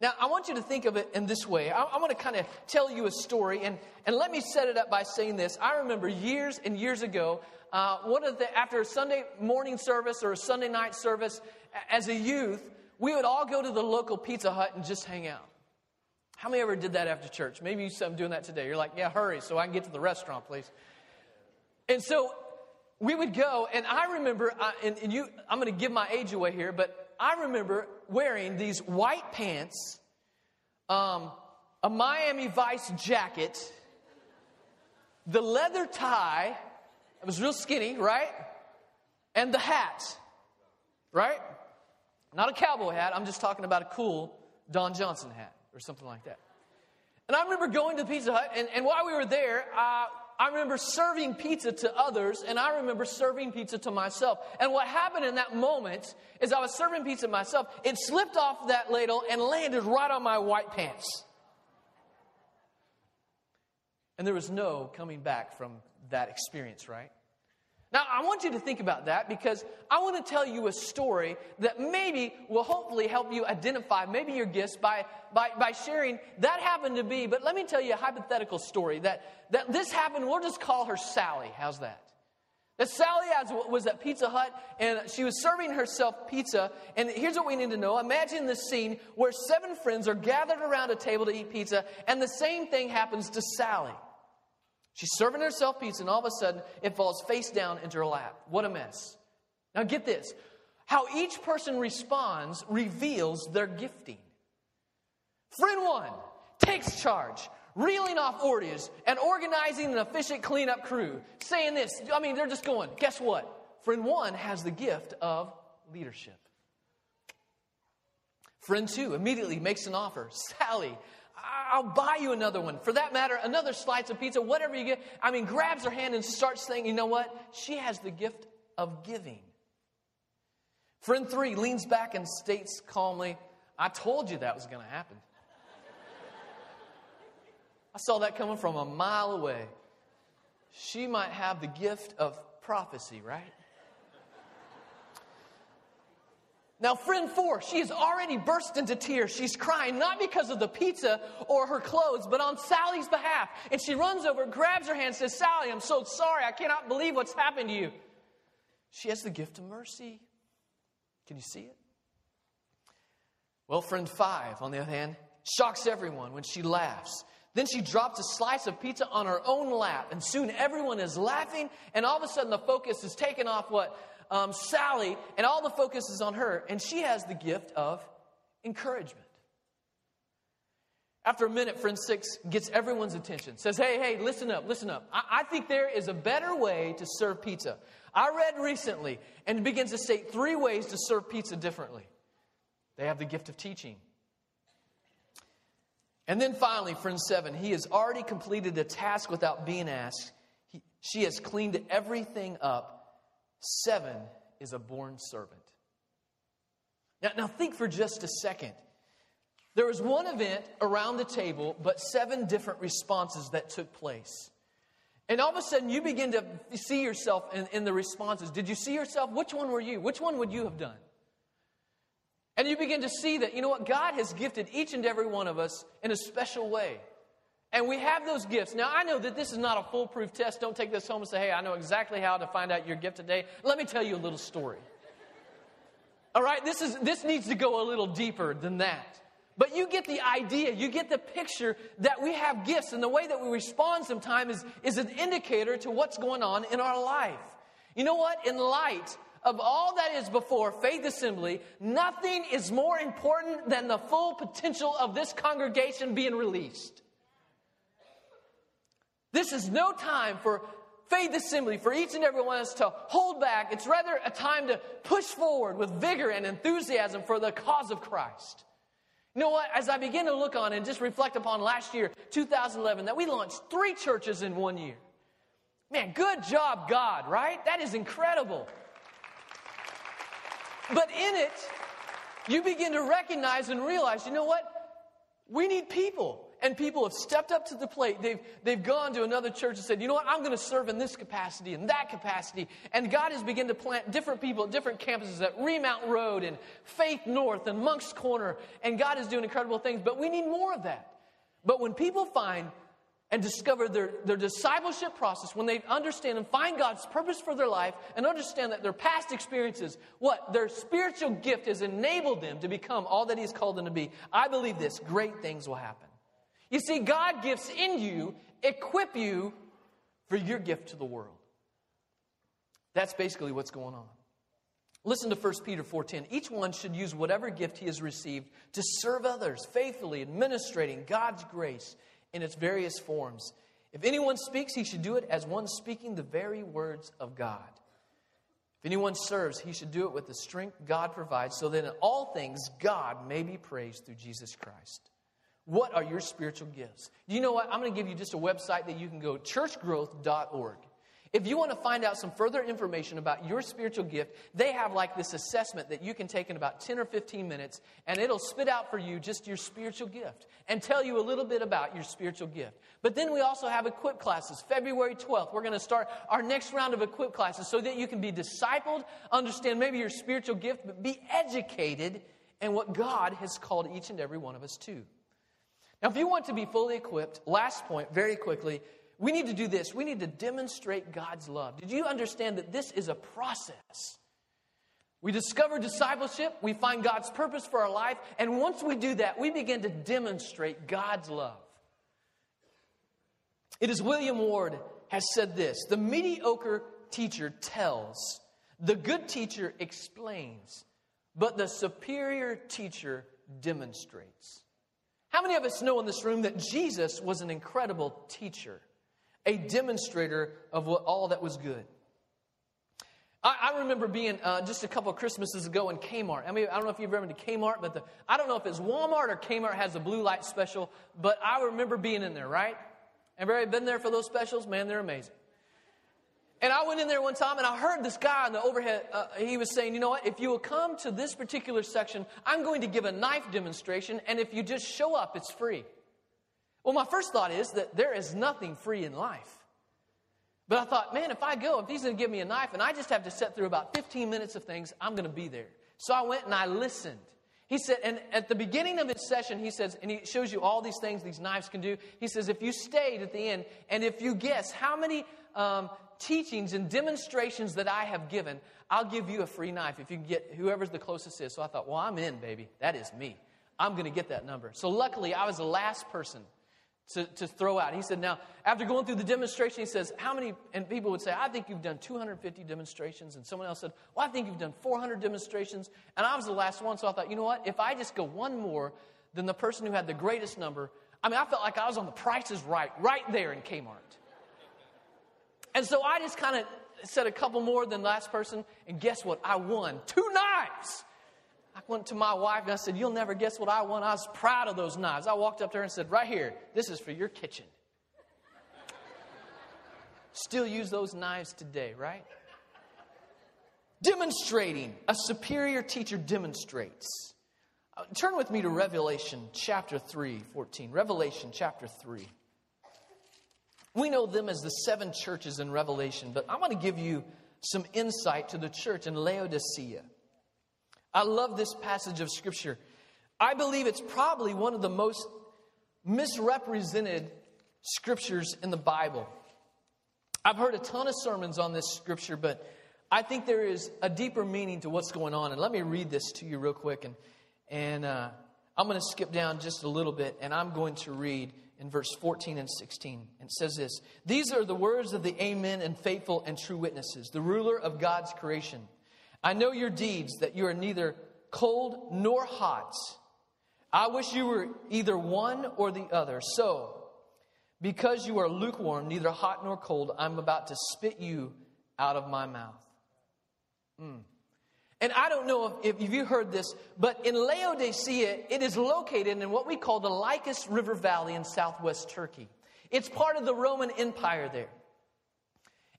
[0.00, 1.70] Now, I want you to think of it in this way.
[1.70, 4.68] I, I want to kind of tell you a story, and, and let me set
[4.68, 5.56] it up by saying this.
[5.60, 7.40] I remember years and years ago,
[7.72, 11.40] uh, one of the, after a Sunday morning service or a Sunday night service,
[11.90, 15.26] as a youth, we would all go to the local Pizza Hut and just hang
[15.26, 15.46] out.
[16.36, 17.62] How many ever did that after church?
[17.62, 18.66] Maybe you some doing that today.
[18.66, 20.70] You're like, yeah, hurry so I can get to the restaurant, please.
[21.88, 22.30] And so
[23.00, 24.52] we would go, and I remember,
[24.84, 28.56] and, and you, I'm going to give my age away here, but I remember wearing
[28.56, 29.98] these white pants,
[30.88, 31.30] um,
[31.82, 33.58] a Miami Vice jacket,
[35.26, 36.56] the leather tie.
[37.20, 38.30] It was real skinny, right?
[39.34, 40.02] And the hat,
[41.12, 41.40] right?
[42.34, 43.12] Not a cowboy hat.
[43.14, 44.38] I'm just talking about a cool
[44.70, 46.38] Don Johnson hat or something like that.
[47.28, 50.06] And I remember going to the Pizza Hut, and, and while we were there, uh,
[50.38, 54.38] I remember serving pizza to others, and I remember serving pizza to myself.
[54.60, 58.68] And what happened in that moment is I was serving pizza myself, it slipped off
[58.68, 61.24] that ladle and landed right on my white pants.
[64.18, 65.72] And there was no coming back from
[66.10, 67.10] that experience, right?
[67.96, 70.72] Now, I want you to think about that because I want to tell you a
[70.72, 76.18] story that maybe will hopefully help you identify maybe your gifts by, by, by sharing
[76.40, 77.26] that happened to be.
[77.26, 80.26] But let me tell you a hypothetical story that, that this happened.
[80.26, 81.48] We'll just call her Sally.
[81.56, 82.02] How's that?
[82.76, 83.28] That Sally
[83.70, 86.72] was at Pizza Hut and she was serving herself pizza.
[86.98, 90.60] And here's what we need to know Imagine this scene where seven friends are gathered
[90.60, 93.94] around a table to eat pizza, and the same thing happens to Sally.
[94.96, 98.06] She's serving herself pizza, and all of a sudden, it falls face down into her
[98.06, 98.34] lap.
[98.48, 99.16] What a mess.
[99.74, 100.32] Now, get this
[100.86, 104.18] how each person responds reveals their gifting.
[105.58, 106.10] Friend one
[106.64, 111.90] takes charge, reeling off orders and organizing an efficient cleanup crew, saying this.
[112.12, 113.52] I mean, they're just going, guess what?
[113.84, 115.52] Friend one has the gift of
[115.92, 116.38] leadership.
[118.60, 120.28] Friend two immediately makes an offer.
[120.30, 120.96] Sally,
[121.72, 122.78] I'll buy you another one.
[122.80, 125.02] For that matter, another slice of pizza, whatever you get.
[125.22, 127.28] I mean, grabs her hand and starts saying, you know what?
[127.52, 128.46] She has the gift
[128.78, 129.40] of giving.
[131.00, 133.36] Friend three leans back and states calmly,
[133.78, 135.16] I told you that was going to happen.
[137.94, 139.66] I saw that coming from a mile away.
[140.72, 143.52] She might have the gift of prophecy, right?
[146.78, 149.34] Now, friend four, she has already burst into tears.
[149.34, 153.48] She's crying, not because of the pizza or her clothes, but on Sally's behalf.
[153.72, 156.44] And she runs over, grabs her hand, says, Sally, I'm so sorry.
[156.44, 157.92] I cannot believe what's happened to you.
[158.90, 160.20] She has the gift of mercy.
[161.26, 161.76] Can you see it?
[163.68, 167.24] Well, friend five, on the other hand, shocks everyone when she laughs.
[167.54, 171.16] Then she drops a slice of pizza on her own lap, and soon everyone is
[171.16, 173.98] laughing, and all of a sudden the focus is taken off what
[174.30, 178.06] um, Sally, and all the focus is on her, and she has the gift of
[178.64, 179.26] encouragement.
[181.24, 183.58] After a minute, friend six gets everyone's attention.
[183.58, 185.08] Says, hey, hey, listen up, listen up.
[185.12, 187.78] I, I think there is a better way to serve pizza.
[188.14, 192.04] I read recently and begins to state three ways to serve pizza differently.
[192.96, 193.96] They have the gift of teaching.
[196.28, 200.32] And then finally, friend seven, he has already completed a task without being asked.
[200.68, 202.95] He, she has cleaned everything up
[203.60, 204.16] Seven
[204.60, 205.60] is a born servant.
[207.22, 208.72] Now, now think for just a second.
[209.74, 214.50] There was one event around the table, but seven different responses that took place.
[215.28, 218.50] And all of a sudden, you begin to see yourself in, in the responses.
[218.50, 219.32] Did you see yourself?
[219.32, 220.00] Which one were you?
[220.00, 220.96] Which one would you have done?
[222.56, 225.26] And you begin to see that, you know what, God has gifted each and every
[225.26, 226.98] one of us in a special way.
[227.72, 228.74] And we have those gifts.
[228.74, 230.60] Now, I know that this is not a foolproof test.
[230.60, 232.96] Don't take this home and say, hey, I know exactly how to find out your
[232.96, 233.44] gift today.
[233.64, 234.78] Let me tell you a little story.
[236.34, 239.20] All right, this, is, this needs to go a little deeper than that.
[239.58, 243.08] But you get the idea, you get the picture that we have gifts, and the
[243.08, 247.02] way that we respond sometimes is, is an indicator to what's going on in our
[247.02, 247.38] life.
[247.94, 248.46] You know what?
[248.46, 253.96] In light of all that is before Faith Assembly, nothing is more important than the
[253.96, 257.02] full potential of this congregation being released.
[259.36, 260.62] This is no time for
[261.10, 263.70] Faith Assembly, for each and every one of us to hold back.
[263.70, 268.00] It's rather a time to push forward with vigor and enthusiasm for the cause of
[268.00, 268.64] Christ.
[269.34, 269.66] You know what?
[269.74, 273.26] As I begin to look on and just reflect upon last year, 2011, that we
[273.26, 274.96] launched three churches in one year.
[275.90, 277.62] Man, good job, God, right?
[277.66, 278.66] That is incredible.
[280.94, 281.52] But in it,
[282.48, 284.62] you begin to recognize and realize, you know what?
[285.50, 286.45] We need people.
[286.66, 288.20] And people have stepped up to the plate.
[288.20, 290.26] They've, they've gone to another church and said, you know what?
[290.26, 292.66] I'm going to serve in this capacity and that capacity.
[292.90, 296.58] And God has begun to plant different people at different campuses at Remount Road and
[296.82, 298.56] Faith North and Moncks Corner.
[298.82, 300.00] And God is doing incredible things.
[300.04, 301.12] But we need more of that.
[301.64, 302.68] But when people find
[303.30, 307.68] and discover their, their discipleship process, when they understand and find God's purpose for their
[307.68, 312.66] life and understand that their past experiences, what their spiritual gift has enabled them to
[312.66, 316.05] become all that He's called them to be, I believe this great things will happen.
[316.70, 319.52] You see, God gifts in you equip you
[320.28, 321.36] for your gift to the world.
[322.94, 324.06] That's basically what's going on.
[325.04, 326.26] Listen to 1 Peter 4:10.
[326.30, 331.44] Each one should use whatever gift he has received to serve others faithfully, administrating God's
[331.44, 331.94] grace
[332.32, 333.52] in its various forms.
[333.92, 337.70] If anyone speaks, he should do it as one speaking the very words of God.
[338.80, 341.90] If anyone serves, he should do it with the strength God provides, so that in
[342.00, 345.08] all things God may be praised through Jesus Christ.
[345.66, 347.10] What are your spiritual gifts?
[347.26, 347.68] You know what?
[347.70, 350.76] I'm going to give you just a website that you can go churchgrowth.org.
[351.32, 354.94] If you want to find out some further information about your spiritual gift, they have
[354.94, 358.38] like this assessment that you can take in about 10 or 15 minutes, and it'll
[358.38, 361.94] spit out for you just your spiritual gift and tell you a little bit about
[361.94, 362.78] your spiritual gift.
[363.02, 364.64] But then we also have equip classes.
[364.68, 368.06] February 12th, we're going to start our next round of equip classes so that you
[368.06, 372.22] can be discipled, understand maybe your spiritual gift, but be educated
[372.62, 375.02] in what God has called each and every one of us to.
[376.02, 378.82] Now, if you want to be fully equipped, last point, very quickly,
[379.18, 379.94] we need to do this.
[379.94, 381.80] We need to demonstrate God's love.
[381.80, 384.18] Did you understand that this is a process?
[385.22, 389.40] We discover discipleship, we find God's purpose for our life, and once we do that,
[389.40, 391.58] we begin to demonstrate God's love.
[393.80, 394.78] It is William Ward
[395.08, 398.40] has said this the mediocre teacher tells,
[398.78, 400.84] the good teacher explains,
[401.34, 403.24] but the superior teacher
[403.60, 404.62] demonstrates.
[405.30, 408.80] How many of us know in this room that Jesus was an incredible teacher?
[409.46, 411.84] a demonstrator of what, all that was good.
[413.42, 416.42] I, I remember being uh, just a couple of Christmases ago in Kmart.
[416.46, 418.48] I mean, I don't know if you've ever been to Kmart, but the, I don't
[418.48, 422.22] know if it's Walmart or Kmart has a blue light special, but I remember being
[422.22, 422.76] in there, right?
[423.38, 424.66] Everybody been there for those specials?
[424.66, 425.34] Man, they're amazing.
[426.62, 429.02] And I went in there one time and I heard this guy on the overhead,
[429.12, 432.24] uh, he was saying, you know what, if you will come to this particular section,
[432.46, 435.84] I'm going to give a knife demonstration, and if you just show up, it's free.
[436.82, 439.58] Well, my first thought is that there is nothing free in life.
[440.68, 442.70] But I thought, man, if I go, if he's going to give me a knife
[442.72, 445.30] and I just have to sit through about 15 minutes of things, I'm going to
[445.30, 445.68] be there.
[445.98, 447.18] So I went and I listened.
[447.68, 450.60] He said, and at the beginning of his session, he says, and he shows you
[450.60, 451.96] all these things these knives can do.
[452.20, 455.24] He says, if you stayed at the end, and if you guess how many
[455.56, 460.10] um, teachings and demonstrations that I have given, I'll give you a free knife if
[460.10, 461.52] you can get whoever's the closest is.
[461.52, 462.68] So I thought, well, I'm in, baby.
[462.80, 463.36] That is me.
[463.78, 464.70] I'm going to get that number.
[464.72, 466.42] So luckily, I was the last person
[467.12, 467.94] to, to throw out.
[467.94, 471.20] He said, now, after going through the demonstration, he says, how many, and people would
[471.20, 473.36] say, I think you've done 250 demonstrations.
[473.36, 475.90] And someone else said, well, I think you've done 400 demonstrations.
[476.16, 477.66] And I was the last one, so I thought, you know what?
[477.66, 478.92] If I just go one more
[479.34, 480.90] than the person who had the greatest number,
[481.22, 484.16] I mean, I felt like I was on the prices right, right there in Kmart.
[485.76, 486.64] And so I just kind of
[487.04, 489.38] said a couple more than the last person, and guess what?
[489.44, 491.04] I won two knives.
[491.74, 494.02] I went to my wife and I said, You'll never guess what I won.
[494.02, 495.26] I was proud of those knives.
[495.26, 497.66] I walked up to her and said, Right here, this is for your kitchen.
[500.32, 502.24] Still use those knives today, right?
[504.02, 504.94] Demonstrating.
[505.08, 507.34] A superior teacher demonstrates.
[507.98, 510.90] Uh, turn with me to Revelation chapter 3, 14.
[510.90, 512.26] Revelation chapter 3.
[513.96, 517.24] We know them as the seven churches in Revelation, but I want to give you
[517.62, 520.02] some insight to the church in Laodicea.
[521.14, 522.78] I love this passage of Scripture.
[523.40, 525.26] I believe it's probably one of the most
[526.04, 527.30] misrepresented
[527.80, 529.26] scriptures in the Bible.
[530.44, 532.70] I've heard a ton of sermons on this scripture, but
[533.10, 535.52] I think there is a deeper meaning to what's going on.
[535.52, 537.04] And let me read this to you real quick.
[537.04, 537.14] And,
[537.68, 538.28] and uh,
[538.76, 541.90] I'm going to skip down just a little bit, and I'm going to read in
[541.90, 543.26] verse 14 and 16.
[543.40, 547.30] It says this These are the words of the Amen and faithful and true witnesses,
[547.32, 548.80] the ruler of God's creation.
[549.42, 551.14] I know your deeds, that you are neither
[551.50, 552.92] cold nor hot.
[553.92, 556.40] I wish you were either one or the other.
[556.42, 557.04] So,
[557.80, 561.52] because you are lukewarm, neither hot nor cold, I'm about to spit you
[561.98, 562.82] out of my mouth.
[564.00, 564.20] Mm.
[565.06, 569.40] And I don't know if, if you've heard this, but in Laodicea, it is located
[569.40, 572.48] in what we call the Lycus River Valley in southwest Turkey.
[572.90, 574.66] It's part of the Roman Empire there.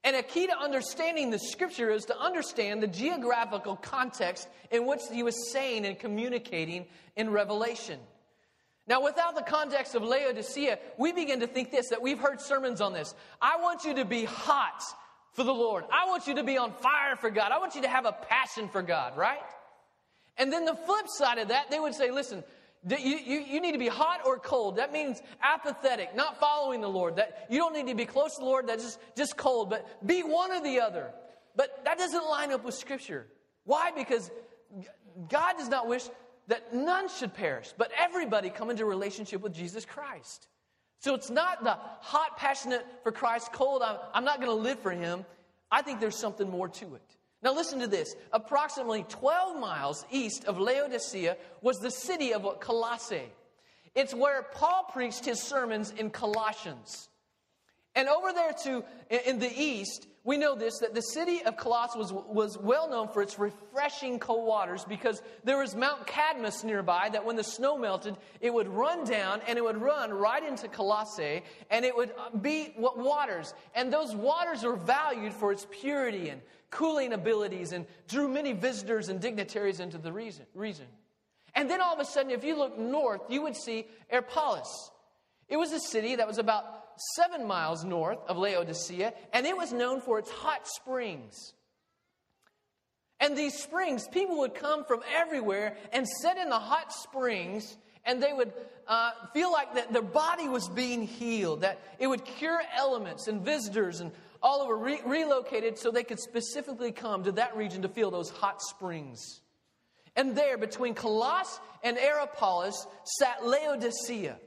[0.04, 5.04] And a key to understanding the scripture is to understand the geographical context in which
[5.10, 6.86] he was saying and communicating
[7.16, 8.02] in Revelation.
[8.88, 12.82] Now, without the context of Laodicea, we begin to think this that we've heard sermons
[12.82, 13.16] on this.
[13.42, 14.84] I want you to be hot
[15.38, 15.86] for the Lord.
[15.92, 17.52] I want you to be on fire for God.
[17.52, 19.38] I want you to have a passion for God, right?
[20.36, 22.44] And then the flip side of that, they would say, listen,
[22.90, 24.78] you, you, you, need to be hot or cold.
[24.78, 27.18] That means apathetic, not following the Lord.
[27.18, 29.86] That you don't need to be close to the Lord, that's just, just cold, but
[30.06, 31.12] be one or the other.
[31.56, 33.28] But that doesn't line up with Scripture.
[33.64, 33.92] Why?
[33.96, 34.32] Because
[35.30, 36.04] God does not wish
[36.48, 40.48] that none should perish, but everybody come into relationship with Jesus Christ.
[41.00, 44.80] So it's not the hot, passionate for Christ, cold, I'm, I'm not going to live
[44.80, 45.26] for him.
[45.72, 47.18] I think there's something more to it.
[47.44, 48.16] Now, listen to this.
[48.34, 53.32] Approximately 12 miles east of Laodicea was the city of Colossae.
[53.94, 57.10] It's where Paul preached his sermons in Colossians.
[57.98, 62.12] And over there, too, in the east, we know this that the city of Colossus
[62.12, 67.10] was, was well known for its refreshing cold waters because there was Mount Cadmus nearby
[67.12, 70.68] that when the snow melted, it would run down and it would run right into
[70.68, 71.42] Colossae
[71.72, 73.56] and it would uh, be what waters.
[73.74, 76.40] And those waters were valued for its purity and
[76.70, 80.86] cooling abilities and drew many visitors and dignitaries into the region.
[81.56, 84.92] And then all of a sudden, if you look north, you would see Hierapolis.
[85.50, 86.77] It was a city that was about
[87.16, 91.54] seven miles north of Laodicea, and it was known for its hot springs.
[93.20, 98.22] And these springs, people would come from everywhere and sit in the hot springs, and
[98.22, 98.54] they would
[98.88, 103.44] uh, feel like that their body was being healed, that it would cure elements and
[103.44, 107.90] visitors and all over re- relocated so they could specifically come to that region to
[107.90, 109.42] feel those hot springs.
[110.16, 114.38] And there, between Colossus and Hierapolis, sat Laodicea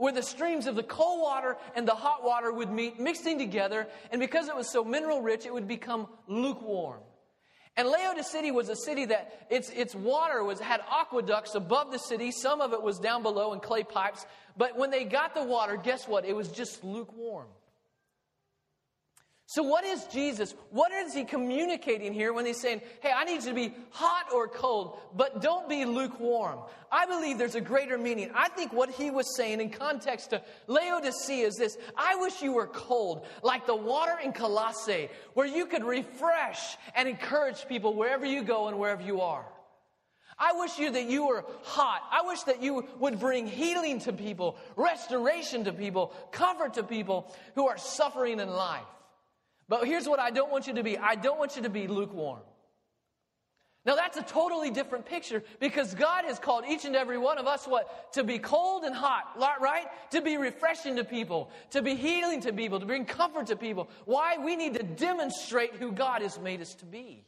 [0.00, 3.86] where the streams of the cold water and the hot water would meet, mixing together,
[4.10, 7.00] and because it was so mineral rich, it would become lukewarm.
[7.76, 12.32] And Laodicea was a city that its, its water was, had aqueducts above the city.
[12.32, 14.24] Some of it was down below in clay pipes.
[14.56, 16.24] But when they got the water, guess what?
[16.24, 17.48] It was just lukewarm.
[19.50, 20.54] So, what is Jesus?
[20.70, 24.26] What is he communicating here when he's saying, Hey, I need you to be hot
[24.32, 26.60] or cold, but don't be lukewarm?
[26.92, 28.30] I believe there's a greater meaning.
[28.32, 32.52] I think what he was saying in context to Laodicea is this I wish you
[32.52, 38.24] were cold, like the water in Colossae, where you could refresh and encourage people wherever
[38.24, 39.44] you go and wherever you are.
[40.38, 42.02] I wish you that you were hot.
[42.12, 47.34] I wish that you would bring healing to people, restoration to people, comfort to people
[47.56, 48.86] who are suffering in life.
[49.70, 51.86] But here's what I don't want you to be I don't want you to be
[51.86, 52.40] lukewarm.
[53.86, 57.46] Now that's a totally different picture because God has called each and every one of
[57.46, 58.12] us what?
[58.14, 59.86] To be cold and hot, right?
[60.10, 63.88] To be refreshing to people, to be healing to people, to bring comfort to people.
[64.06, 64.36] Why?
[64.36, 67.24] We need to demonstrate who God has made us to be.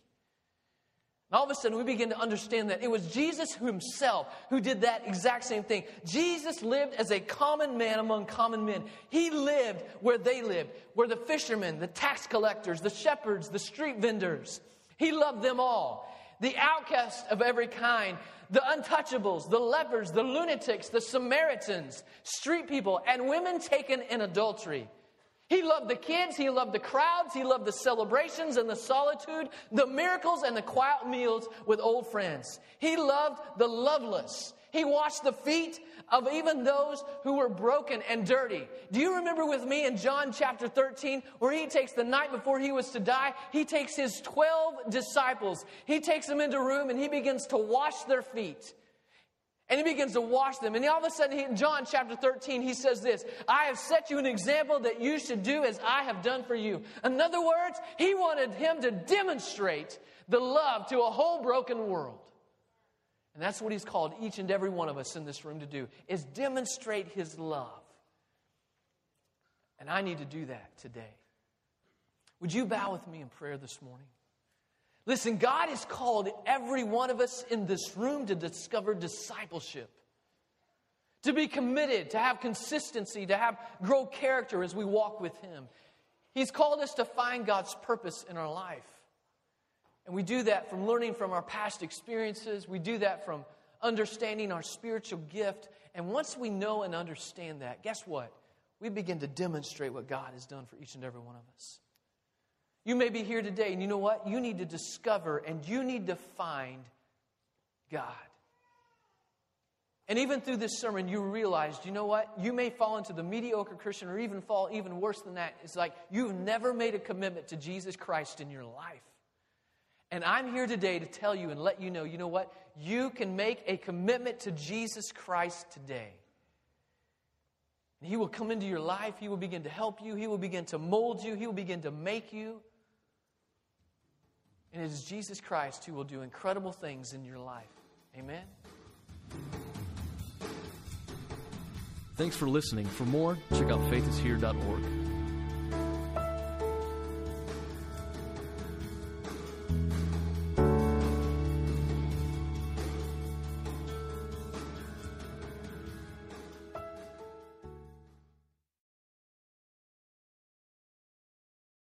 [1.32, 4.60] And all of a sudden, we begin to understand that it was Jesus himself who
[4.60, 5.84] did that exact same thing.
[6.04, 8.84] Jesus lived as a common man among common men.
[9.08, 13.96] He lived where they lived, where the fishermen, the tax collectors, the shepherds, the street
[13.96, 14.60] vendors.
[14.98, 16.14] He loved them all.
[16.42, 18.18] The outcasts of every kind,
[18.50, 24.86] the untouchables, the lepers, the lunatics, the Samaritans, street people, and women taken in adultery.
[25.48, 29.48] He loved the kids, he loved the crowds, he loved the celebrations and the solitude,
[29.70, 32.58] the miracles and the quiet meals with old friends.
[32.78, 34.54] He loved the loveless.
[34.72, 35.78] He washed the feet
[36.08, 38.66] of even those who were broken and dirty.
[38.90, 42.58] Do you remember with me in John chapter 13 where he takes the night before
[42.58, 46.88] he was to die, he takes his 12 disciples, he takes them into a room
[46.88, 48.72] and he begins to wash their feet.
[49.72, 50.74] And he begins to wash them.
[50.74, 53.78] And all of a sudden, he, in John chapter 13, he says this I have
[53.78, 56.82] set you an example that you should do as I have done for you.
[57.02, 59.98] In other words, he wanted him to demonstrate
[60.28, 62.18] the love to a whole broken world.
[63.32, 65.66] And that's what he's called each and every one of us in this room to
[65.66, 67.80] do is demonstrate his love.
[69.78, 71.16] And I need to do that today.
[72.40, 74.08] Would you bow with me in prayer this morning?
[75.04, 79.90] Listen, God has called every one of us in this room to discover discipleship,
[81.24, 85.68] to be committed, to have consistency, to have grow character as we walk with Him.
[86.34, 88.86] He's called us to find God's purpose in our life.
[90.06, 92.68] And we do that from learning from our past experiences.
[92.68, 93.44] We do that from
[93.82, 95.68] understanding our spiritual gift.
[95.94, 98.32] And once we know and understand that, guess what?
[98.80, 101.78] We begin to demonstrate what God has done for each and every one of us.
[102.84, 104.26] You may be here today, and you know what?
[104.26, 106.82] You need to discover and you need to find
[107.90, 108.12] God.
[110.08, 112.28] And even through this sermon, you realized, you know what?
[112.38, 115.54] You may fall into the mediocre Christian or even fall even worse than that.
[115.62, 119.00] It's like you've never made a commitment to Jesus Christ in your life.
[120.10, 122.52] And I'm here today to tell you and let you know, you know what?
[122.78, 126.12] You can make a commitment to Jesus Christ today.
[128.00, 129.14] And He will come into your life.
[129.20, 130.16] He will begin to help you.
[130.16, 131.34] He will begin to mold you.
[131.34, 132.60] He will begin to make you.
[134.72, 137.68] And it is Jesus Christ who will do incredible things in your life.
[138.18, 138.42] Amen.
[142.16, 142.86] Thanks for listening.
[142.86, 145.01] For more, check out faithishere.org.